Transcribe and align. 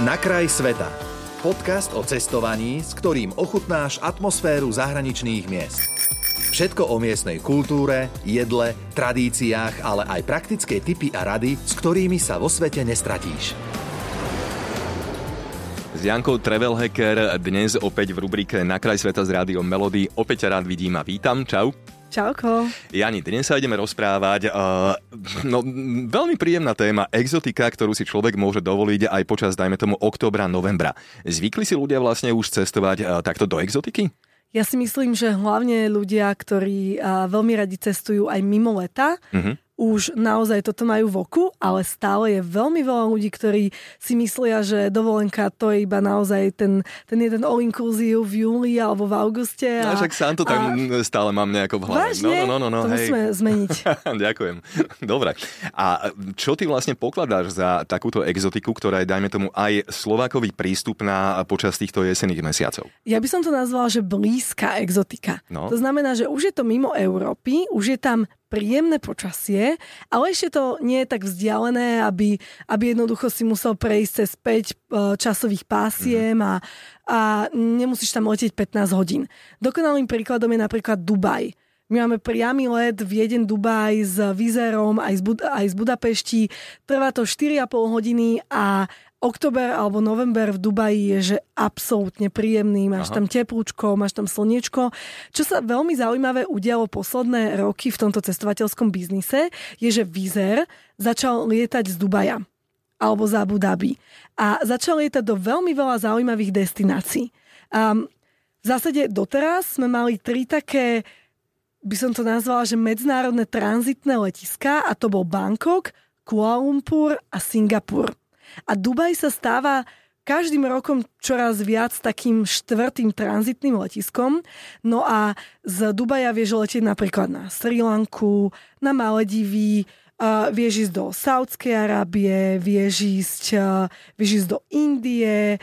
Na 0.00 0.16
kraj 0.16 0.48
sveta. 0.48 0.88
Podcast 1.44 1.92
o 1.92 2.00
cestovaní, 2.00 2.80
s 2.80 2.96
ktorým 2.96 3.36
ochutnáš 3.36 4.00
atmosféru 4.00 4.72
zahraničných 4.72 5.52
miest. 5.52 5.84
Všetko 6.48 6.88
o 6.88 6.96
miestnej 6.96 7.44
kultúre, 7.44 8.08
jedle, 8.24 8.72
tradíciách, 8.96 9.84
ale 9.84 10.08
aj 10.08 10.24
praktické 10.24 10.80
tipy 10.80 11.12
a 11.12 11.28
rady, 11.36 11.60
s 11.60 11.76
ktorými 11.76 12.16
sa 12.16 12.40
vo 12.40 12.48
svete 12.48 12.80
nestratíš. 12.88 13.52
S 15.92 16.00
Jankou 16.00 16.40
Travel 16.40 16.72
Hacker 16.72 17.36
dnes 17.36 17.76
opäť 17.76 18.16
v 18.16 18.24
rubrike 18.24 18.64
Na 18.64 18.80
kraj 18.80 18.96
sveta 18.96 19.28
z 19.28 19.36
rádiom 19.36 19.68
Melody. 19.68 20.08
Opäť 20.16 20.48
rád 20.48 20.64
vidím 20.64 20.96
a 20.96 21.04
vítam. 21.04 21.44
Čau. 21.44 21.68
Čauko. 22.12 22.68
Jani, 22.92 23.24
dnes 23.24 23.48
sa 23.48 23.56
ideme 23.56 23.72
rozprávať. 23.80 24.52
Uh, 24.52 24.92
no, 25.48 25.64
veľmi 26.12 26.36
príjemná 26.36 26.76
téma, 26.76 27.08
exotika, 27.08 27.64
ktorú 27.64 27.96
si 27.96 28.04
človek 28.04 28.36
môže 28.36 28.60
dovoliť 28.60 29.08
aj 29.08 29.22
počas, 29.24 29.56
dajme 29.56 29.80
tomu, 29.80 29.96
októbra, 29.96 30.44
novembra. 30.44 30.92
Zvykli 31.24 31.64
si 31.64 31.72
ľudia 31.72 32.04
vlastne 32.04 32.28
už 32.36 32.52
cestovať 32.52 32.98
uh, 33.00 33.08
takto 33.24 33.48
do 33.48 33.56
exotiky? 33.64 34.12
Ja 34.52 34.68
si 34.68 34.76
myslím, 34.76 35.16
že 35.16 35.32
hlavne 35.32 35.88
ľudia, 35.88 36.28
ktorí 36.36 37.00
uh, 37.00 37.24
veľmi 37.32 37.56
radi 37.56 37.80
cestujú 37.80 38.28
aj 38.28 38.44
mimo 38.44 38.76
leta, 38.76 39.16
uh-huh 39.32 39.71
už 39.82 40.14
naozaj 40.14 40.62
toto 40.62 40.86
majú 40.86 41.10
v 41.10 41.16
oku, 41.26 41.44
ale 41.58 41.82
stále 41.82 42.38
je 42.38 42.40
veľmi 42.46 42.86
veľa 42.86 43.10
ľudí, 43.10 43.34
ktorí 43.34 43.74
si 43.98 44.14
myslia, 44.14 44.62
že 44.62 44.94
dovolenka 44.94 45.50
to 45.50 45.74
je 45.74 45.82
iba 45.82 45.98
naozaj 45.98 46.54
ten, 46.54 46.86
ten 47.10 47.18
jeden 47.18 47.42
all-inclusive 47.42 48.22
v 48.22 48.46
júli 48.46 48.78
alebo 48.78 49.10
v 49.10 49.18
auguste. 49.18 49.66
A, 49.66 49.90
no, 49.90 49.98
však 49.98 50.14
sám 50.14 50.34
to 50.38 50.46
tak 50.46 50.62
a... 50.62 50.78
stále 51.02 51.34
mám 51.34 51.50
nejako 51.50 51.82
v 51.82 51.84
hlave. 51.90 52.14
Vážne? 52.14 52.46
No, 52.46 52.54
no, 52.54 52.56
no, 52.62 52.68
no, 52.70 52.86
to 52.86 52.94
hej. 52.94 53.10
musíme 53.10 53.20
zmeniť. 53.34 53.72
Ďakujem. 54.30 54.56
Dobre. 55.02 55.34
A 55.74 56.14
čo 56.38 56.54
ty 56.54 56.70
vlastne 56.70 56.94
pokladáš 56.94 57.58
za 57.58 57.82
takúto 57.82 58.22
exotiku, 58.22 58.70
ktorá 58.70 59.02
je, 59.02 59.10
dajme 59.10 59.26
tomu, 59.26 59.50
aj 59.50 59.90
Slovákovi 59.90 60.54
prístupná 60.54 61.42
počas 61.50 61.74
týchto 61.74 62.06
jesených 62.06 62.46
mesiacov? 62.46 62.86
Ja 63.02 63.18
by 63.18 63.26
som 63.26 63.42
to 63.42 63.50
nazvala, 63.50 63.90
že 63.90 63.98
blízka 63.98 64.78
exotika. 64.78 65.42
No. 65.50 65.66
To 65.66 65.74
znamená, 65.74 66.14
že 66.14 66.30
už 66.30 66.52
je 66.52 66.54
to 66.54 66.62
mimo 66.62 66.94
Európy, 66.94 67.66
už 67.74 67.96
je 67.96 67.98
tam 67.98 68.30
príjemné 68.52 69.00
počasie, 69.00 69.80
ale 70.12 70.24
ešte 70.28 70.52
to 70.60 70.76
nie 70.84 71.00
je 71.00 71.08
tak 71.08 71.24
vzdialené, 71.24 72.04
aby, 72.04 72.36
aby 72.68 72.92
jednoducho 72.92 73.32
si 73.32 73.48
musel 73.48 73.72
prejsť 73.72 74.12
cez 74.12 74.30
5 74.36 74.44
e, 74.44 74.74
časových 75.16 75.64
pásiem 75.64 76.36
a, 76.44 76.60
a 77.08 77.48
nemusíš 77.56 78.12
tam 78.12 78.28
letieť 78.28 78.52
15 78.52 78.92
hodín. 78.92 79.24
Dokonalým 79.64 80.04
príkladom 80.04 80.52
je 80.52 80.60
napríklad 80.60 81.00
Dubaj. 81.00 81.56
My 81.88 82.04
máme 82.04 82.20
priamy 82.20 82.68
let 82.68 83.00
Vieden 83.00 83.48
Dubaj 83.48 84.04
s 84.04 84.16
Vizerom 84.36 85.00
aj 85.00 85.16
z, 85.16 85.22
Bud- 85.24 85.44
aj 85.44 85.66
z 85.72 85.74
Budapešti. 85.76 86.42
Trvá 86.84 87.12
to 87.12 87.24
4,5 87.24 87.68
hodiny 87.68 88.40
a 88.52 88.88
oktober 89.22 89.70
alebo 89.70 90.02
november 90.02 90.50
v 90.50 90.58
Dubaji 90.58 91.00
je 91.14 91.18
že 91.22 91.38
absolútne 91.54 92.26
príjemný, 92.28 92.90
máš 92.90 93.14
Aha. 93.14 93.22
tam 93.22 93.26
teplúčko, 93.30 93.94
máš 93.94 94.18
tam 94.18 94.26
slniečko. 94.26 94.90
Čo 95.30 95.42
sa 95.46 95.62
veľmi 95.62 95.94
zaujímavé 95.94 96.50
udialo 96.50 96.90
posledné 96.90 97.62
roky 97.62 97.94
v 97.94 98.00
tomto 98.02 98.18
cestovateľskom 98.18 98.90
biznise, 98.90 99.54
je, 99.78 99.88
že 99.94 100.02
Vizer 100.02 100.66
začal 100.98 101.46
lietať 101.46 101.94
z 101.94 101.96
Dubaja 101.96 102.42
alebo 102.98 103.26
z 103.26 103.34
Abu 103.38 103.62
Dhabi 103.62 103.94
a 104.34 104.58
začal 104.66 105.02
lietať 105.02 105.22
do 105.22 105.38
veľmi 105.38 105.70
veľa 105.74 106.02
zaujímavých 106.02 106.54
destinácií. 106.54 107.30
Um, 107.70 108.10
v 108.62 108.66
zásade 108.66 109.10
doteraz 109.10 109.78
sme 109.78 109.90
mali 109.90 110.18
tri 110.18 110.46
také 110.46 111.02
by 111.82 111.96
som 111.98 112.14
to 112.14 112.22
nazvala, 112.22 112.62
že 112.62 112.78
medzinárodné 112.78 113.42
tranzitné 113.50 114.14
letiska 114.14 114.86
a 114.86 114.94
to 114.94 115.10
bol 115.10 115.26
Bangkok, 115.26 115.90
Kuala 116.22 116.62
Lumpur 116.62 117.18
a 117.18 117.38
Singapur. 117.42 118.14
A 118.68 118.72
Dubaj 118.76 119.16
sa 119.18 119.28
stáva 119.28 119.84
každým 120.22 120.62
rokom 120.70 121.02
čoraz 121.18 121.58
viac 121.62 121.90
takým 121.98 122.46
štvrtým 122.46 123.10
tranzitným 123.10 123.74
letiskom. 123.74 124.40
No 124.86 125.02
a 125.02 125.34
z 125.66 125.90
Dubaja 125.90 126.30
vieš 126.30 126.54
letieť 126.54 126.82
napríklad 126.86 127.28
na 127.28 127.50
Sri 127.50 127.82
Lanku, 127.82 128.54
na 128.78 128.94
Maledivy, 128.94 129.82
uh, 130.22 130.48
vieš 130.54 130.88
ísť 130.88 130.92
do 130.94 131.10
Saudskej 131.10 131.74
Arábie, 131.74 132.62
vieš 132.62 133.02
ísť, 133.02 133.44
uh, 133.58 133.90
vieš 134.14 134.42
ísť 134.42 134.48
do 134.48 134.58
Indie, 134.70 135.58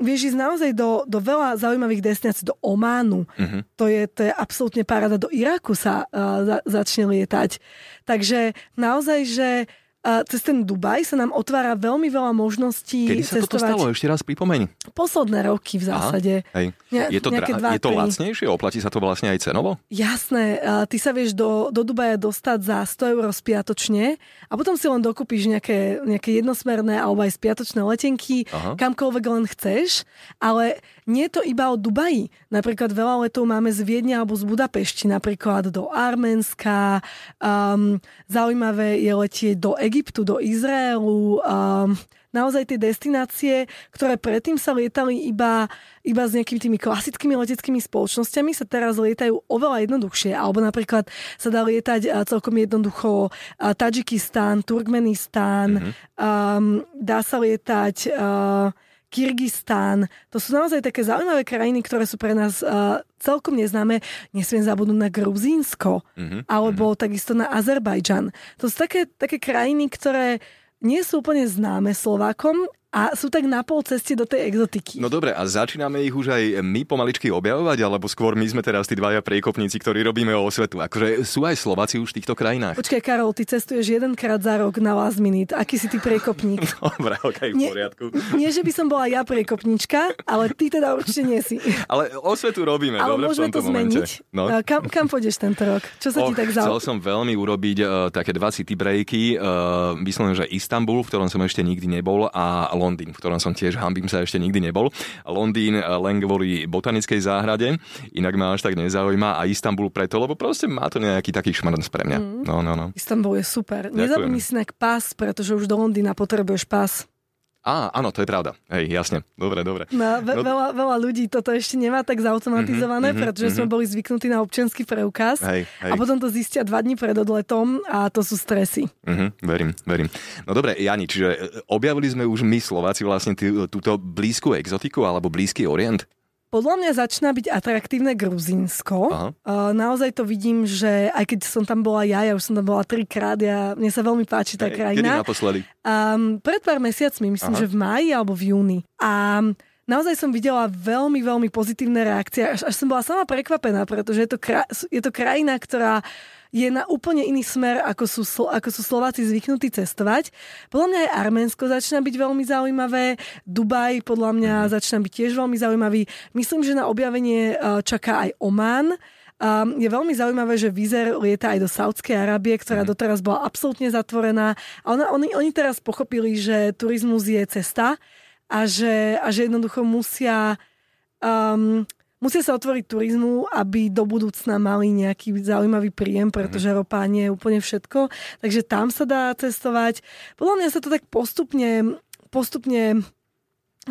vieš 0.00 0.32
ísť 0.32 0.38
naozaj 0.40 0.70
do, 0.72 1.04
do 1.04 1.20
veľa 1.20 1.60
zaujímavých 1.60 2.00
destinácií, 2.00 2.48
do 2.48 2.56
Ománu. 2.64 3.28
Uh-huh. 3.28 3.60
To, 3.76 3.92
je, 3.92 4.08
to 4.08 4.24
je 4.24 4.32
absolútne 4.32 4.88
paráda. 4.88 5.20
Do 5.20 5.28
Iraku 5.28 5.76
sa 5.76 6.08
uh, 6.08 6.48
za, 6.48 6.58
začne 6.64 7.12
lietať. 7.12 7.60
Takže 8.08 8.56
naozaj, 8.78 9.20
že 9.28 9.50
a 9.98 10.22
cez 10.22 10.40
ten 10.46 10.62
Dubaj 10.62 11.02
sa 11.02 11.18
nám 11.18 11.34
otvára 11.34 11.74
veľmi 11.74 12.06
veľa 12.06 12.30
možností 12.30 13.10
Kedy 13.10 13.22
sa 13.26 13.42
cestovať. 13.42 13.50
toto 13.50 13.58
stalo? 13.58 13.82
Ešte 13.90 14.06
raz 14.06 14.22
pripomeň. 14.22 14.70
Posledné 14.94 15.50
roky 15.50 15.74
v 15.76 15.84
zásade. 15.90 16.34
Aha, 16.46 16.54
hej. 16.54 16.66
Ne, 16.94 17.10
je, 17.10 17.18
to 17.18 17.34
dra- 17.34 17.50
dva, 17.50 17.74
je 17.74 17.82
to 17.82 17.90
lacnejšie? 17.90 18.46
Oplatí 18.46 18.78
sa 18.78 18.94
to 18.94 19.02
vlastne 19.02 19.28
aj 19.28 19.42
cenovo? 19.42 19.76
Jasné. 19.90 20.62
A 20.62 20.86
ty 20.86 21.02
sa 21.02 21.10
vieš 21.10 21.34
do, 21.34 21.74
do 21.74 21.82
Dubaja 21.82 22.14
dostať 22.14 22.58
za 22.62 22.78
100 22.86 23.14
eur 23.18 23.26
spiatočne 23.34 24.16
a 24.46 24.52
potom 24.54 24.78
si 24.78 24.86
len 24.86 25.02
dokúpiš 25.02 25.50
nejaké, 25.50 25.98
nejaké 26.06 26.40
jednosmerné 26.40 26.94
alebo 26.94 27.26
aj 27.26 27.34
spiatočné 27.34 27.82
letenky, 27.82 28.46
Aha. 28.54 28.78
kamkoľvek 28.78 29.24
len 29.26 29.44
chceš, 29.50 30.06
ale 30.38 30.78
nie 31.08 31.24
je 31.26 31.40
to 31.40 31.42
iba 31.42 31.72
o 31.72 31.76
Dubaji. 31.80 32.28
Napríklad 32.52 32.92
veľa 32.92 33.24
letov 33.26 33.48
máme 33.48 33.72
z 33.72 33.80
Viedne 33.80 34.20
alebo 34.20 34.36
z 34.36 34.44
Budapešti, 34.44 35.08
napríklad 35.08 35.72
do 35.72 35.88
Arménska. 35.88 37.00
Um, 37.40 37.96
zaujímavé 38.28 39.00
je 39.00 39.12
letieť 39.16 39.56
do 39.56 39.72
Egyptu, 39.88 40.22
do 40.22 40.36
Izraelu. 40.38 41.40
Um, 41.40 41.96
naozaj 42.30 42.68
tie 42.68 42.78
destinácie, 42.78 43.64
ktoré 43.90 44.20
predtým 44.20 44.60
sa 44.60 44.76
lietali 44.76 45.26
iba, 45.26 45.66
iba 46.04 46.22
s 46.28 46.36
nejakými 46.36 46.60
tými 46.60 46.78
klasickými 46.78 47.34
leteckými 47.34 47.80
spoločnosťami, 47.80 48.52
sa 48.52 48.68
teraz 48.68 49.00
lietajú 49.00 49.48
oveľa 49.48 49.88
jednoduchšie. 49.88 50.36
Alebo 50.36 50.60
napríklad 50.60 51.08
sa 51.40 51.48
dá 51.48 51.64
lietať 51.64 52.12
celkom 52.28 52.52
jednoducho 52.60 53.32
Tadžikistán, 53.56 54.60
Turkmenistán, 54.62 55.80
mm-hmm. 55.80 55.92
um, 56.20 56.84
dá 56.92 57.24
sa 57.24 57.40
lietať... 57.40 57.96
Uh, 58.12 58.70
Kyrgyzstán. 59.08 60.04
To 60.28 60.36
sú 60.36 60.52
naozaj 60.52 60.84
také 60.84 61.00
zaujímavé 61.00 61.40
krajiny, 61.40 61.80
ktoré 61.80 62.04
sú 62.04 62.20
pre 62.20 62.36
nás 62.36 62.60
uh, 62.60 63.00
celkom 63.18 63.58
neznáme. 63.58 64.00
Nesmiem 64.32 64.64
zabudnúť 64.64 64.98
na 64.98 65.10
Gruzínsko 65.10 66.06
mm-hmm. 66.16 66.40
alebo 66.46 66.94
mm-hmm. 66.94 67.02
takisto 67.02 67.32
na 67.34 67.50
Azerbajdžan. 67.50 68.30
To 68.62 68.70
sú 68.70 68.74
také, 68.78 69.06
také 69.06 69.42
krajiny, 69.42 69.90
ktoré 69.90 70.38
nie 70.78 71.02
sú 71.02 71.20
úplne 71.22 71.42
známe 71.42 71.90
Slovákom, 71.90 72.70
a 72.88 73.12
sú 73.12 73.28
tak 73.28 73.44
na 73.44 73.60
pol 73.60 73.84
ceste 73.84 74.16
do 74.16 74.24
tej 74.24 74.48
exotiky. 74.48 74.96
No 74.96 75.12
dobre, 75.12 75.36
a 75.36 75.44
začíname 75.44 76.00
ich 76.00 76.14
už 76.16 76.32
aj 76.32 76.64
my 76.64 76.88
pomaličky 76.88 77.28
objavovať, 77.28 77.84
alebo 77.84 78.08
skôr 78.08 78.32
my 78.32 78.48
sme 78.48 78.64
teraz 78.64 78.88
tí 78.88 78.96
dvaja 78.96 79.20
priekopníci, 79.20 79.76
ktorí 79.76 80.00
robíme 80.00 80.32
o 80.32 80.48
svetu. 80.48 80.80
Akože 80.80 81.20
sú 81.28 81.44
aj 81.44 81.60
Slováci 81.60 82.00
už 82.00 82.16
v 82.16 82.24
týchto 82.24 82.32
krajinách. 82.32 82.80
Počkaj, 82.80 83.00
Karol, 83.04 83.36
ty 83.36 83.44
cestuješ 83.44 84.00
jedenkrát 84.00 84.40
za 84.40 84.56
rok 84.56 84.80
na 84.80 84.96
last 84.96 85.20
minute. 85.20 85.52
Aký 85.52 85.76
si 85.76 85.92
ty 85.92 86.00
priekopník? 86.00 86.64
dobre, 86.96 87.20
ok, 87.20 87.40
v 87.52 87.60
poriadku. 87.60 88.04
Nie, 88.08 88.48
nie, 88.48 88.50
že 88.56 88.64
by 88.64 88.72
som 88.72 88.88
bola 88.88 89.04
ja 89.04 89.20
priekopnička, 89.20 90.24
ale 90.24 90.48
ty 90.56 90.72
teda 90.72 90.96
určite 90.96 91.22
nie 91.28 91.44
si. 91.44 91.60
ale 91.92 92.16
o 92.16 92.32
svetu 92.32 92.64
robíme, 92.64 92.96
ale 92.96 93.20
dobre, 93.20 93.28
môžeme 93.28 93.52
to 93.52 93.60
zmeniť. 93.60 94.32
No. 94.32 94.48
Kam, 94.64 94.88
kam 94.88 95.12
pôjdeš 95.12 95.36
tento 95.36 95.68
rok? 95.68 95.84
Čo 96.00 96.08
sa 96.08 96.24
Och, 96.24 96.32
ti 96.32 96.40
tak 96.40 96.56
zaujalo? 96.56 96.80
Chcel 96.80 96.88
som 96.88 96.96
veľmi 97.04 97.36
urobiť 97.36 97.78
uh, 97.84 97.88
také 98.08 98.32
dva 98.32 98.48
city 98.48 98.72
breaky. 98.72 99.36
Uh, 99.36 99.92
myslím, 100.00 100.32
že 100.32 100.48
Istanbul, 100.48 101.04
v 101.04 101.08
ktorom 101.12 101.28
som 101.28 101.44
ešte 101.44 101.60
nikdy 101.60 102.00
nebol, 102.00 102.32
a 102.32 102.72
Londýn, 102.78 103.10
v 103.10 103.18
ktorom 103.18 103.42
som 103.42 103.52
tiež 103.52 103.76
hambím 103.82 104.06
sa 104.06 104.22
ešte 104.22 104.38
nikdy 104.38 104.70
nebol. 104.70 104.88
Londýn 105.26 105.76
eh, 105.76 105.84
len 105.84 106.22
kvôli 106.22 106.64
botanickej 106.70 107.20
záhrade, 107.20 107.76
inak 108.14 108.34
ma 108.38 108.54
až 108.54 108.64
tak 108.64 108.78
nezaujíma 108.78 109.36
a 109.36 109.42
Istanbul 109.50 109.90
preto, 109.90 110.22
lebo 110.22 110.38
proste 110.38 110.70
má 110.70 110.86
to 110.86 111.02
nejaký 111.02 111.34
taký 111.34 111.50
šmrnc 111.50 111.86
pre 111.90 112.06
mňa. 112.06 112.18
Mm. 112.18 112.42
No, 112.46 112.62
no, 112.62 112.72
no. 112.78 112.86
Istanbul 112.94 113.42
je 113.42 113.44
super. 113.44 113.90
Nezabudni 113.90 114.38
si 114.38 114.54
pás, 114.78 115.12
pretože 115.12 115.54
už 115.58 115.66
do 115.66 115.76
Londýna 115.76 116.14
potrebuješ 116.14 116.64
pás. 116.70 117.08
Á, 117.68 117.92
áno, 117.92 118.08
to 118.08 118.24
je 118.24 118.28
pravda. 118.32 118.56
Hej, 118.72 118.88
jasne. 118.88 119.20
Dobre, 119.36 119.60
dobre. 119.60 119.84
No, 119.92 120.24
ve- 120.24 120.40
no... 120.40 120.40
Veľa, 120.40 120.66
veľa 120.72 120.96
ľudí 120.96 121.28
toto 121.28 121.52
ešte 121.52 121.76
nemá 121.76 122.00
tak 122.00 122.16
zautomatizované, 122.24 123.12
mm-hmm, 123.12 123.20
pretože 123.28 123.52
mm-hmm. 123.52 123.68
sme 123.68 123.68
boli 123.68 123.84
zvyknutí 123.84 124.32
na 124.32 124.40
občianský 124.40 124.88
preukaz 124.88 125.44
hej, 125.44 125.68
hej. 125.68 125.90
a 125.92 125.94
potom 126.00 126.16
to 126.16 126.32
zistia 126.32 126.64
dva 126.64 126.80
dní 126.80 126.96
pred 126.96 127.12
odletom 127.12 127.84
a 127.84 128.08
to 128.08 128.24
sú 128.24 128.40
stresy. 128.40 128.88
Mm-hmm, 129.04 129.28
verím, 129.44 129.70
verím. 129.84 130.08
No 130.48 130.56
dobre, 130.56 130.80
Jani, 130.80 131.04
čiže 131.04 131.28
e, 131.28 131.36
objavili 131.68 132.08
sme 132.08 132.24
už 132.24 132.40
my 132.40 132.56
Slováci 132.56 133.04
vlastne 133.04 133.36
tý, 133.36 133.52
túto 133.68 134.00
blízku 134.00 134.56
exotiku 134.56 135.04
alebo 135.04 135.28
blízky 135.28 135.68
orient? 135.68 136.08
Podľa 136.48 136.74
mňa 136.80 136.90
začína 136.96 137.30
byť 137.36 137.46
atraktívne 137.52 138.16
Gruzínsko. 138.16 138.98
Uh, 139.44 139.72
naozaj 139.76 140.16
to 140.16 140.24
vidím, 140.24 140.64
že 140.64 141.12
aj 141.12 141.28
keď 141.28 141.40
som 141.44 141.68
tam 141.68 141.84
bola 141.84 142.08
ja, 142.08 142.24
ja 142.24 142.32
už 142.32 142.40
som 142.40 142.56
tam 142.56 142.64
bola 142.64 142.88
trikrát, 142.88 143.36
ja, 143.36 143.76
mne 143.76 143.92
sa 143.92 144.00
veľmi 144.00 144.24
páči 144.24 144.56
tá 144.56 144.72
krajina. 144.72 145.20
Kedy 145.20 145.22
naposledy? 145.28 145.60
Um, 145.84 146.40
pred 146.40 146.64
pár 146.64 146.80
mesiacmi, 146.80 147.36
myslím, 147.36 147.52
Aha. 147.52 147.60
že 147.60 147.68
v 147.68 147.76
máji 147.76 148.08
alebo 148.16 148.32
v 148.32 148.56
júni. 148.56 148.78
A 148.96 149.44
naozaj 149.84 150.16
som 150.16 150.32
videla 150.32 150.72
veľmi, 150.72 151.20
veľmi 151.20 151.48
pozitívne 151.52 152.00
reakcie. 152.00 152.48
Až, 152.48 152.64
až 152.64 152.74
som 152.76 152.88
bola 152.88 153.04
sama 153.04 153.28
prekvapená, 153.28 153.84
pretože 153.84 154.24
je 154.24 154.30
to, 154.32 154.40
kra- 154.40 154.68
je 154.88 155.04
to 155.04 155.12
krajina, 155.12 155.52
ktorá 155.60 156.00
je 156.48 156.68
na 156.72 156.88
úplne 156.88 157.24
iný 157.24 157.44
smer, 157.44 157.84
ako 157.84 158.04
sú, 158.08 158.22
ako 158.48 158.68
sú 158.72 158.80
Slováci 158.80 159.24
zvyknutí 159.24 159.68
cestovať. 159.68 160.32
Podľa 160.72 160.86
mňa 160.88 160.98
aj 161.04 161.10
Arménsko 161.20 161.64
začína 161.68 162.00
byť 162.00 162.14
veľmi 162.16 162.44
zaujímavé, 162.44 163.04
Dubaj 163.44 164.00
podľa 164.04 164.30
mňa 164.32 164.54
mm. 164.64 164.68
začína 164.72 164.98
byť 165.04 165.12
tiež 165.12 165.32
veľmi 165.36 165.56
zaujímavý. 165.60 166.02
Myslím, 166.32 166.64
že 166.64 166.78
na 166.78 166.88
objavenie 166.88 167.54
e, 167.54 167.84
čaká 167.84 168.28
aj 168.28 168.30
Oman. 168.40 168.96
Um, 169.38 169.78
je 169.78 169.86
veľmi 169.86 170.10
zaujímavé, 170.18 170.58
že 170.58 170.74
Vizer 170.74 171.14
lieta 171.14 171.54
aj 171.54 171.62
do 171.62 171.70
Saudskej 171.70 172.18
Arábie, 172.18 172.58
ktorá 172.58 172.82
mm. 172.82 172.90
doteraz 172.90 173.22
bola 173.22 173.46
absolútne 173.46 173.86
zatvorená. 173.86 174.58
A 174.82 174.86
ona, 174.98 175.14
oni, 175.14 175.30
oni 175.30 175.54
teraz 175.54 175.78
pochopili, 175.78 176.34
že 176.34 176.74
turizmus 176.74 177.22
je 177.30 177.38
cesta 177.46 177.94
a 178.50 178.66
že, 178.66 179.14
a 179.20 179.30
že 179.30 179.46
jednoducho 179.46 179.86
musia 179.86 180.58
um, 181.22 181.86
musia 182.18 182.42
sa 182.42 182.54
otvoriť 182.54 182.84
turizmu, 182.86 183.50
aby 183.50 183.90
do 183.90 184.06
budúcna 184.06 184.58
mali 184.58 184.90
nejaký 184.94 185.34
zaujímavý 185.38 185.90
príjem, 185.94 186.30
pretože 186.30 186.70
mm. 186.70 186.76
ropa 186.82 187.02
nie 187.06 187.26
je 187.26 187.34
úplne 187.34 187.60
všetko. 187.62 188.10
Takže 188.42 188.60
tam 188.66 188.90
sa 188.90 189.04
dá 189.06 189.30
cestovať. 189.34 190.02
Podľa 190.38 190.54
mňa 190.58 190.68
sa 190.70 190.80
to 190.82 190.90
tak 190.90 191.06
postupne, 191.10 191.98
postupne 192.30 193.02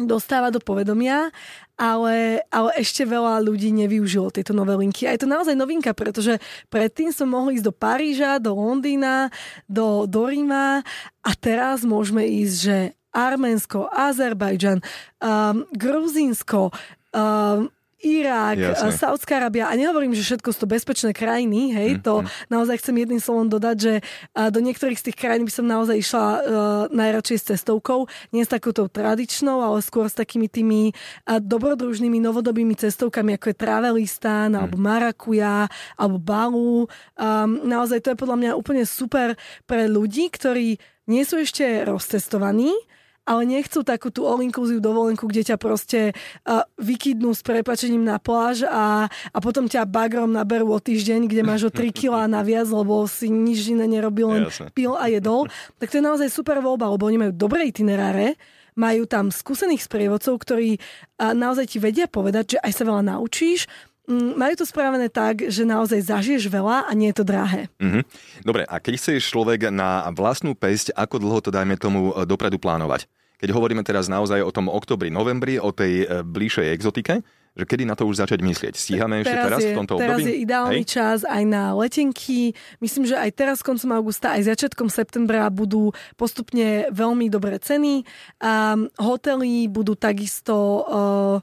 dostáva 0.05 0.53
do 0.53 0.61
povedomia, 0.61 1.33
ale, 1.73 2.45
ale 2.53 2.69
ešte 2.77 3.01
veľa 3.01 3.41
ľudí 3.41 3.73
nevyužilo 3.73 4.29
tieto 4.29 4.53
nové 4.53 4.77
linky. 4.77 5.09
A 5.09 5.17
je 5.17 5.25
to 5.25 5.29
naozaj 5.29 5.57
novinka, 5.57 5.89
pretože 5.97 6.37
predtým 6.69 7.09
sme 7.09 7.33
mohli 7.33 7.57
ísť 7.57 7.65
do 7.65 7.73
Paríža, 7.73 8.37
do 8.37 8.53
Londýna, 8.53 9.33
do, 9.65 10.05
do 10.05 10.29
Ríma 10.29 10.85
a 11.25 11.31
teraz 11.33 11.81
môžeme 11.81 12.29
ísť, 12.29 12.55
že 12.61 12.77
Arménsko, 13.17 13.89
Azerbajdžan, 13.89 14.85
um, 15.23 15.65
Gruzínsko, 15.73 16.69
um, 16.69 17.73
Irak, 17.97 18.61
Jasne. 18.61 18.93
Saudská 18.93 19.41
Arábia 19.41 19.65
a 19.65 19.73
nehovorím, 19.73 20.13
že 20.13 20.21
všetko 20.21 20.53
sú 20.53 20.59
to 20.61 20.69
bezpečné 20.69 21.17
krajiny, 21.17 21.73
hej, 21.73 21.89
mm, 21.97 22.01
to 22.05 22.21
mm. 22.21 22.29
naozaj 22.53 22.77
chcem 22.77 22.93
jedným 22.93 23.17
slovom 23.17 23.49
dodať, 23.49 23.77
že 23.81 23.93
do 24.53 24.59
niektorých 24.61 25.01
z 25.01 25.05
tých 25.09 25.17
krajín 25.17 25.49
by 25.49 25.53
som 25.53 25.65
naozaj 25.65 25.97
išla 25.97 26.25
uh, 26.29 26.39
najradšej 26.93 27.37
s 27.41 27.47
cestovkou, 27.57 28.05
nie 28.37 28.45
s 28.45 28.53
takouto 28.53 28.85
tradičnou, 28.85 29.65
ale 29.65 29.81
skôr 29.81 30.05
s 30.05 30.13
takými 30.13 30.45
tými 30.45 30.93
uh, 30.93 31.41
dobrodružnými 31.41 32.21
novodobými 32.21 32.77
cestovkami, 32.77 33.33
ako 33.33 33.49
je 33.49 33.57
Travelistán, 33.57 34.53
mm. 34.53 34.57
alebo 34.61 34.77
Marakuja, 34.77 35.65
alebo 35.97 36.17
Balu. 36.21 36.85
Um, 37.17 37.65
naozaj 37.65 38.05
to 38.05 38.13
je 38.13 38.21
podľa 38.21 38.37
mňa 38.37 38.51
úplne 38.53 38.85
super 38.85 39.33
pre 39.65 39.89
ľudí, 39.89 40.29
ktorí 40.29 40.77
nie 41.09 41.23
sú 41.25 41.41
ešte 41.41 41.65
rozcestovaní, 41.81 42.77
ale 43.27 43.43
nechcú 43.43 43.83
takú 43.83 44.07
tú 44.07 44.23
all-inclusive 44.23 44.79
dovolenku, 44.79 45.27
kde 45.27 45.51
ťa 45.51 45.57
proste 45.59 46.15
uh, 46.15 46.63
vykydnú 46.79 47.35
s 47.35 47.43
prepačením 47.43 48.07
na 48.07 48.23
pláž 48.23 48.63
a, 48.63 49.11
a 49.11 49.37
potom 49.43 49.67
ťa 49.67 49.83
bagrom 49.83 50.31
naberú 50.31 50.71
o 50.71 50.79
týždeň, 50.79 51.27
kde 51.27 51.43
máš 51.43 51.67
o 51.67 51.71
3 51.71 51.91
kg 51.91 52.25
naviac, 52.39 52.71
lebo 52.71 53.03
si 53.03 53.27
nič 53.27 53.67
iné 53.67 53.83
nerobil, 53.83 54.31
len 54.31 54.47
Jasne. 54.47 54.71
pil 54.71 54.95
a 54.95 55.11
jedol. 55.11 55.51
Tak 55.75 55.91
to 55.91 55.99
je 55.99 56.07
naozaj 56.07 56.31
super 56.31 56.63
voľba, 56.63 56.87
lebo 56.87 57.03
oni 57.03 57.19
majú 57.19 57.33
dobré 57.35 57.67
itineráre, 57.67 58.39
majú 58.79 59.03
tam 59.03 59.27
skúsených 59.27 59.83
sprievodcov, 59.83 60.39
ktorí 60.39 60.79
uh, 60.79 61.35
naozaj 61.35 61.75
ti 61.75 61.77
vedia 61.83 62.07
povedať, 62.07 62.55
že 62.55 62.57
aj 62.63 62.71
sa 62.71 62.83
veľa 62.87 63.03
naučíš, 63.11 63.67
mm, 64.07 64.39
majú 64.39 64.53
to 64.55 64.63
spravené 64.63 65.11
tak, 65.11 65.51
že 65.51 65.67
naozaj 65.67 65.99
zažiješ 65.99 66.47
veľa 66.47 66.87
a 66.87 66.91
nie 66.95 67.11
je 67.11 67.17
to 67.19 67.25
drahé. 67.27 67.67
Mm-hmm. 67.83 68.03
Dobre, 68.47 68.63
a 68.63 68.75
keď 68.79 68.93
chceš 68.95 69.27
človek 69.27 69.67
na 69.67 70.07
vlastnú 70.15 70.55
pesť, 70.55 70.95
ako 70.95 71.19
dlho 71.19 71.39
to 71.43 71.51
dajme 71.51 71.75
tomu 71.75 72.15
dopredu 72.23 72.55
plánovať? 72.55 73.16
Keď 73.37 73.49
hovoríme 73.53 73.85
teraz 73.85 74.09
naozaj 74.09 74.41
o 74.41 74.49
tom 74.49 74.65
oktobri, 74.65 75.13
novembri, 75.13 75.61
o 75.61 75.69
tej 75.69 76.09
e, 76.09 76.25
bližšej 76.25 76.73
exotike, 76.73 77.21
že 77.57 77.65
kedy 77.65 77.89
na 77.89 77.97
to 77.97 78.05
už 78.05 78.21
začať 78.21 78.45
myslieť? 78.45 78.73
Stíhame 78.77 79.25
ešte 79.25 79.33
teraz, 79.33 79.45
teraz 79.49 79.61
je, 79.61 79.69
v 79.73 79.77
tomto 79.81 79.93
teraz 79.97 80.17
období? 80.17 80.21
Teraz 80.21 80.29
je 80.29 80.41
ideálny 80.45 80.83
Hej? 80.85 80.89
čas 80.93 81.19
aj 81.25 81.43
na 81.45 81.63
letenky. 81.73 82.53
Myslím, 82.77 83.09
že 83.09 83.17
aj 83.17 83.31
teraz 83.33 83.65
koncom 83.65 83.97
augusta, 83.97 84.37
aj 84.37 84.45
začiatkom 84.45 84.89
septembra 84.93 85.49
budú 85.49 85.89
postupne 86.17 86.85
veľmi 86.93 87.29
dobré 87.33 87.57
ceny. 87.57 88.05
Um, 88.37 88.93
hotely 89.01 89.65
budú 89.69 89.97
takisto 89.97 90.85
uh, 90.85 91.37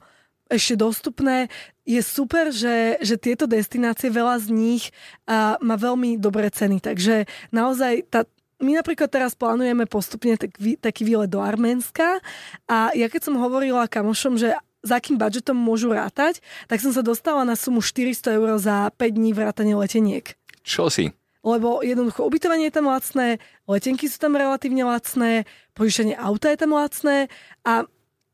ešte 0.46 0.78
dostupné. 0.78 1.50
Je 1.82 1.98
super, 1.98 2.54
že, 2.54 3.02
že 3.02 3.18
tieto 3.18 3.50
destinácie, 3.50 4.06
veľa 4.06 4.38
z 4.38 4.54
nich 4.54 4.94
uh, 5.26 5.58
má 5.58 5.74
veľmi 5.74 6.14
dobré 6.18 6.46
ceny. 6.46 6.78
Takže 6.78 7.26
naozaj 7.50 8.06
tá, 8.06 8.22
my 8.62 8.78
napríklad 8.78 9.10
teraz 9.10 9.34
plánujeme 9.34 9.86
postupne 9.86 10.38
tak, 10.38 10.54
taký 10.58 11.02
výlet 11.02 11.30
do 11.30 11.42
Arménska 11.42 12.22
a 12.70 12.94
ja 12.94 13.06
keď 13.10 13.30
som 13.30 13.40
hovorila 13.40 13.90
kamošom, 13.90 14.38
že 14.38 14.54
za 14.84 15.00
akým 15.00 15.16
budžetom 15.16 15.56
môžu 15.56 15.90
rátať, 15.96 16.44
tak 16.68 16.84
som 16.84 16.92
sa 16.92 17.00
dostala 17.00 17.42
na 17.48 17.56
sumu 17.56 17.80
400 17.80 18.36
eur 18.36 18.48
za 18.60 18.92
5 18.92 19.16
dní 19.16 19.32
vrátane 19.32 19.72
leteniek. 19.72 20.36
Čo 20.60 20.92
si? 20.92 21.08
Lebo 21.44 21.84
jednoducho 21.84 22.24
ubytovanie 22.24 22.72
je 22.72 22.76
tam 22.80 22.88
lacné, 22.88 23.36
letenky 23.68 24.08
sú 24.08 24.16
tam 24.16 24.36
relatívne 24.36 24.84
lacné, 24.84 25.44
požičanie 25.76 26.16
auta 26.16 26.48
je 26.52 26.58
tam 26.60 26.72
lacné 26.72 27.28
a 27.64 27.84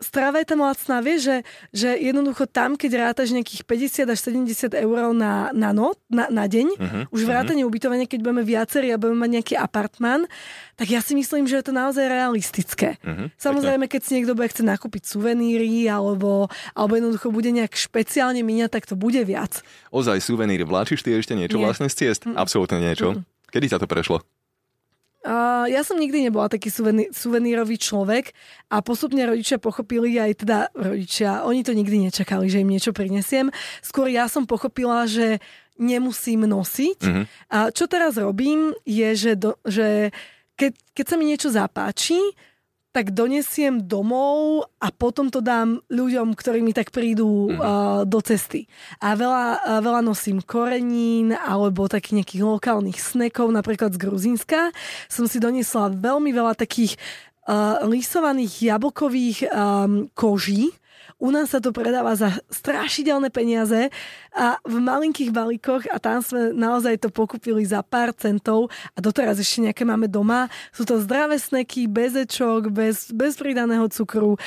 strava 0.01 0.41
je 0.41 0.49
tam 0.49 0.65
lacná, 0.65 1.05
vieš, 1.05 1.21
že, 1.29 1.37
že 1.71 1.89
jednoducho 2.01 2.49
tam, 2.49 2.75
keď 2.75 3.13
rátaš 3.13 3.37
nejakých 3.37 3.63
50 3.69 4.09
až 4.09 4.19
70 4.33 4.73
eur 4.73 5.13
na, 5.13 5.53
na, 5.53 5.71
no, 5.77 5.93
na, 6.09 6.27
na 6.33 6.49
deň, 6.49 6.67
uh-huh, 6.75 7.03
už 7.13 7.29
vrátanie 7.29 7.63
uh-huh. 7.63 7.71
ubytovania, 7.71 8.09
keď 8.09 8.25
budeme 8.25 8.43
viacerí 8.43 8.89
a 8.91 8.99
budeme 8.99 9.23
mať 9.23 9.31
nejaký 9.39 9.55
apartmán, 9.61 10.25
tak 10.81 10.89
ja 10.89 11.05
si 11.05 11.13
myslím, 11.13 11.45
že 11.45 11.61
je 11.61 11.65
to 11.69 11.75
naozaj 11.77 12.09
realistické. 12.09 12.97
Uh-huh, 13.05 13.29
Samozrejme, 13.37 13.87
keď 13.87 14.01
si 14.01 14.17
niekto 14.19 14.33
bude 14.33 14.49
chce 14.49 14.65
nakúpiť 14.65 15.05
suveníry 15.05 15.87
alebo, 15.87 16.49
alebo 16.73 16.93
jednoducho 16.97 17.29
bude 17.29 17.53
nejak 17.53 17.77
špeciálne 17.77 18.41
míňať, 18.41 18.81
tak 18.81 18.89
to 18.89 18.97
bude 18.97 19.21
viac. 19.29 19.61
Ozaj 19.93 20.25
suveníry, 20.25 20.65
vláčiš 20.65 21.05
ty 21.05 21.13
ešte 21.13 21.37
niečo 21.37 21.61
Nie. 21.61 21.69
vlastne 21.69 21.93
z 21.93 21.95
ciest? 21.95 22.25
Uh-uh. 22.25 22.41
Absolútne 22.41 22.81
niečo. 22.81 23.21
Uh-uh. 23.21 23.53
Kedy 23.53 23.67
sa 23.69 23.79
to 23.79 23.85
prešlo? 23.85 24.25
Uh, 25.21 25.69
ja 25.69 25.85
som 25.85 26.01
nikdy 26.01 26.33
nebola 26.33 26.49
taký 26.49 26.73
suvený, 26.73 27.13
suvenírový 27.13 27.77
človek 27.77 28.33
a 28.73 28.81
postupne 28.81 29.21
rodičia 29.29 29.61
pochopili, 29.61 30.17
aj 30.17 30.33
teda 30.49 30.73
rodičia, 30.73 31.45
oni 31.45 31.61
to 31.61 31.77
nikdy 31.77 32.09
nečakali, 32.09 32.49
že 32.49 32.65
im 32.65 32.73
niečo 32.73 32.97
prinesiem. 32.97 33.53
Skôr 33.85 34.09
ja 34.09 34.33
som 34.33 34.49
pochopila, 34.49 35.05
že 35.05 35.37
nemusím 35.77 36.49
nosiť. 36.49 37.01
Uh-huh. 37.05 37.25
A 37.53 37.69
čo 37.69 37.85
teraz 37.85 38.17
robím, 38.17 38.73
je, 38.89 39.13
že, 39.13 39.33
do, 39.37 39.57
že 39.65 40.09
keď, 40.57 40.73
keď 40.97 41.05
sa 41.05 41.15
mi 41.17 41.25
niečo 41.29 41.49
zapáči, 41.49 42.21
tak 42.91 43.15
donesiem 43.15 43.87
domov 43.87 44.67
a 44.83 44.91
potom 44.91 45.31
to 45.31 45.39
dám 45.39 45.79
ľuďom, 45.87 46.35
ktorí 46.35 46.59
mi 46.59 46.75
tak 46.75 46.91
prídu 46.91 47.47
mm. 47.47 47.59
uh, 47.59 48.01
do 48.03 48.19
cesty. 48.19 48.67
A 48.99 49.15
veľa, 49.15 49.63
uh, 49.63 49.79
veľa 49.79 50.03
nosím 50.03 50.43
korenín 50.43 51.31
alebo 51.31 51.87
takých 51.87 52.23
nejakých 52.23 52.43
lokálnych 52.43 52.99
snekov, 52.99 53.55
napríklad 53.55 53.95
z 53.95 54.03
Gruzínska. 54.03 54.75
Som 55.07 55.31
si 55.31 55.39
doniesla 55.39 55.95
veľmi 55.95 56.35
veľa 56.35 56.59
takých 56.59 56.99
uh, 57.47 57.87
lisovaných 57.87 58.75
jablkových 58.75 59.47
um, 59.47 60.11
koží, 60.11 60.75
u 61.21 61.29
nás 61.29 61.53
sa 61.53 61.61
to 61.61 61.71
predáva 61.71 62.17
za 62.17 62.41
strašidelné 62.49 63.29
peniaze 63.29 63.93
a 64.33 64.57
v 64.65 64.77
malinkých 64.81 65.31
balíkoch 65.31 65.85
a 65.93 66.01
tam 66.01 66.25
sme 66.25 66.57
naozaj 66.57 66.97
to 67.05 67.13
pokúpili 67.13 67.63
za 67.69 67.85
pár 67.85 68.17
centov 68.17 68.73
a 68.97 68.99
doteraz 69.05 69.37
ešte 69.37 69.69
nejaké 69.69 69.85
máme 69.85 70.09
doma. 70.09 70.49
Sú 70.73 70.89
to 70.89 70.97
zdravé 70.97 71.37
sneky, 71.37 71.85
bez 71.85 72.17
ečok, 72.17 72.73
bez, 72.73 73.13
bez 73.13 73.37
pridaného 73.37 73.85
cukru, 73.93 74.41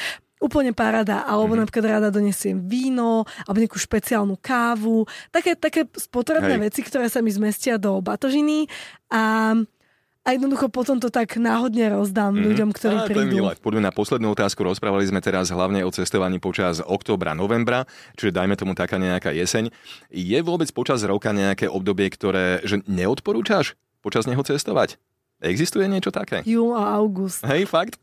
úplne 0.43 0.75
parada, 0.75 1.23
alebo 1.23 1.55
mm-hmm. 1.55 1.61
napríklad 1.63 1.85
rada 1.87 2.09
donesiem 2.11 2.59
víno, 2.59 3.23
alebo 3.47 3.63
nejakú 3.63 3.79
špeciálnu 3.79 4.35
kávu, 4.43 5.07
také, 5.31 5.55
také 5.55 5.87
spotrebné 5.95 6.59
Hej. 6.59 6.63
veci, 6.67 6.81
ktoré 6.83 7.07
sa 7.07 7.23
mi 7.23 7.31
zmestia 7.31 7.79
do 7.79 7.95
batožiny 8.03 8.67
a 9.07 9.55
a 10.23 10.27
jednoducho 10.31 10.71
potom 10.71 11.03
to 11.03 11.11
tak 11.11 11.35
náhodne 11.35 11.91
rozdám 11.91 12.31
mm-hmm. 12.31 12.47
ľuďom, 12.47 12.69
ktorí 12.71 12.95
a, 12.95 13.03
prídu. 13.03 13.35
Poďme 13.59 13.83
na 13.83 13.91
poslednú 13.91 14.31
otázku. 14.31 14.63
Rozprávali 14.63 15.03
sme 15.03 15.19
teraz 15.19 15.51
hlavne 15.51 15.83
o 15.83 15.91
cestovaní 15.91 16.39
počas 16.39 16.79
októbra, 16.79 17.35
novembra, 17.35 17.83
čiže 18.15 18.31
dajme 18.31 18.55
tomu 18.55 18.71
taká 18.71 18.95
nejaká 18.95 19.35
jeseň. 19.35 19.67
Je 20.07 20.39
vôbec 20.39 20.71
počas 20.71 21.03
roka 21.03 21.35
nejaké 21.35 21.67
obdobie, 21.67 22.07
ktoré 22.07 22.63
že 22.63 22.79
neodporúčaš 22.87 23.75
počas 23.99 24.23
neho 24.23 24.39
cestovať? 24.39 24.95
Existuje 25.43 25.83
niečo 25.91 26.07
také? 26.07 26.39
Júl 26.47 26.71
a 26.71 26.95
august. 26.95 27.43
Hej, 27.43 27.67
fakt? 27.67 27.99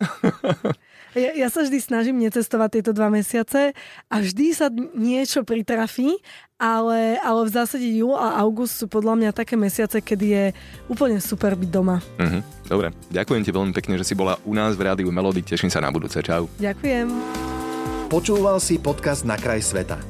ja, 1.17 1.33
ja 1.33 1.49
sa 1.49 1.65
vždy 1.65 1.81
snažím 1.81 2.21
necestovať 2.21 2.69
tieto 2.79 2.93
dva 2.93 3.09
mesiace 3.09 3.73
a 4.13 4.15
vždy 4.21 4.53
sa 4.53 4.69
niečo 4.93 5.41
pritrafí, 5.41 6.21
ale, 6.61 7.17
ale 7.25 7.41
v 7.49 7.51
zásade 7.51 7.89
júl 7.89 8.13
a 8.13 8.37
august 8.45 8.77
sú 8.77 8.93
podľa 8.93 9.17
mňa 9.17 9.31
také 9.33 9.57
mesiace, 9.57 10.05
kedy 10.05 10.27
je 10.29 10.45
úplne 10.93 11.17
super 11.17 11.57
byť 11.57 11.71
doma. 11.73 12.05
Uh-huh. 12.21 12.45
Dobre, 12.69 12.93
ďakujem 13.09 13.43
ti 13.49 13.51
veľmi 13.57 13.73
pekne, 13.73 13.97
že 13.97 14.05
si 14.05 14.13
bola 14.13 14.37
u 14.45 14.53
nás 14.53 14.77
v 14.77 14.93
rádiu 14.93 15.09
Melody. 15.09 15.41
Teším 15.41 15.73
sa 15.73 15.81
na 15.81 15.89
budúce. 15.89 16.21
Čau. 16.21 16.53
Ďakujem. 16.61 17.09
Počúval 18.13 18.61
si 18.61 18.77
podcast 18.77 19.25
Na 19.25 19.41
kraj 19.41 19.65
sveta. 19.65 20.10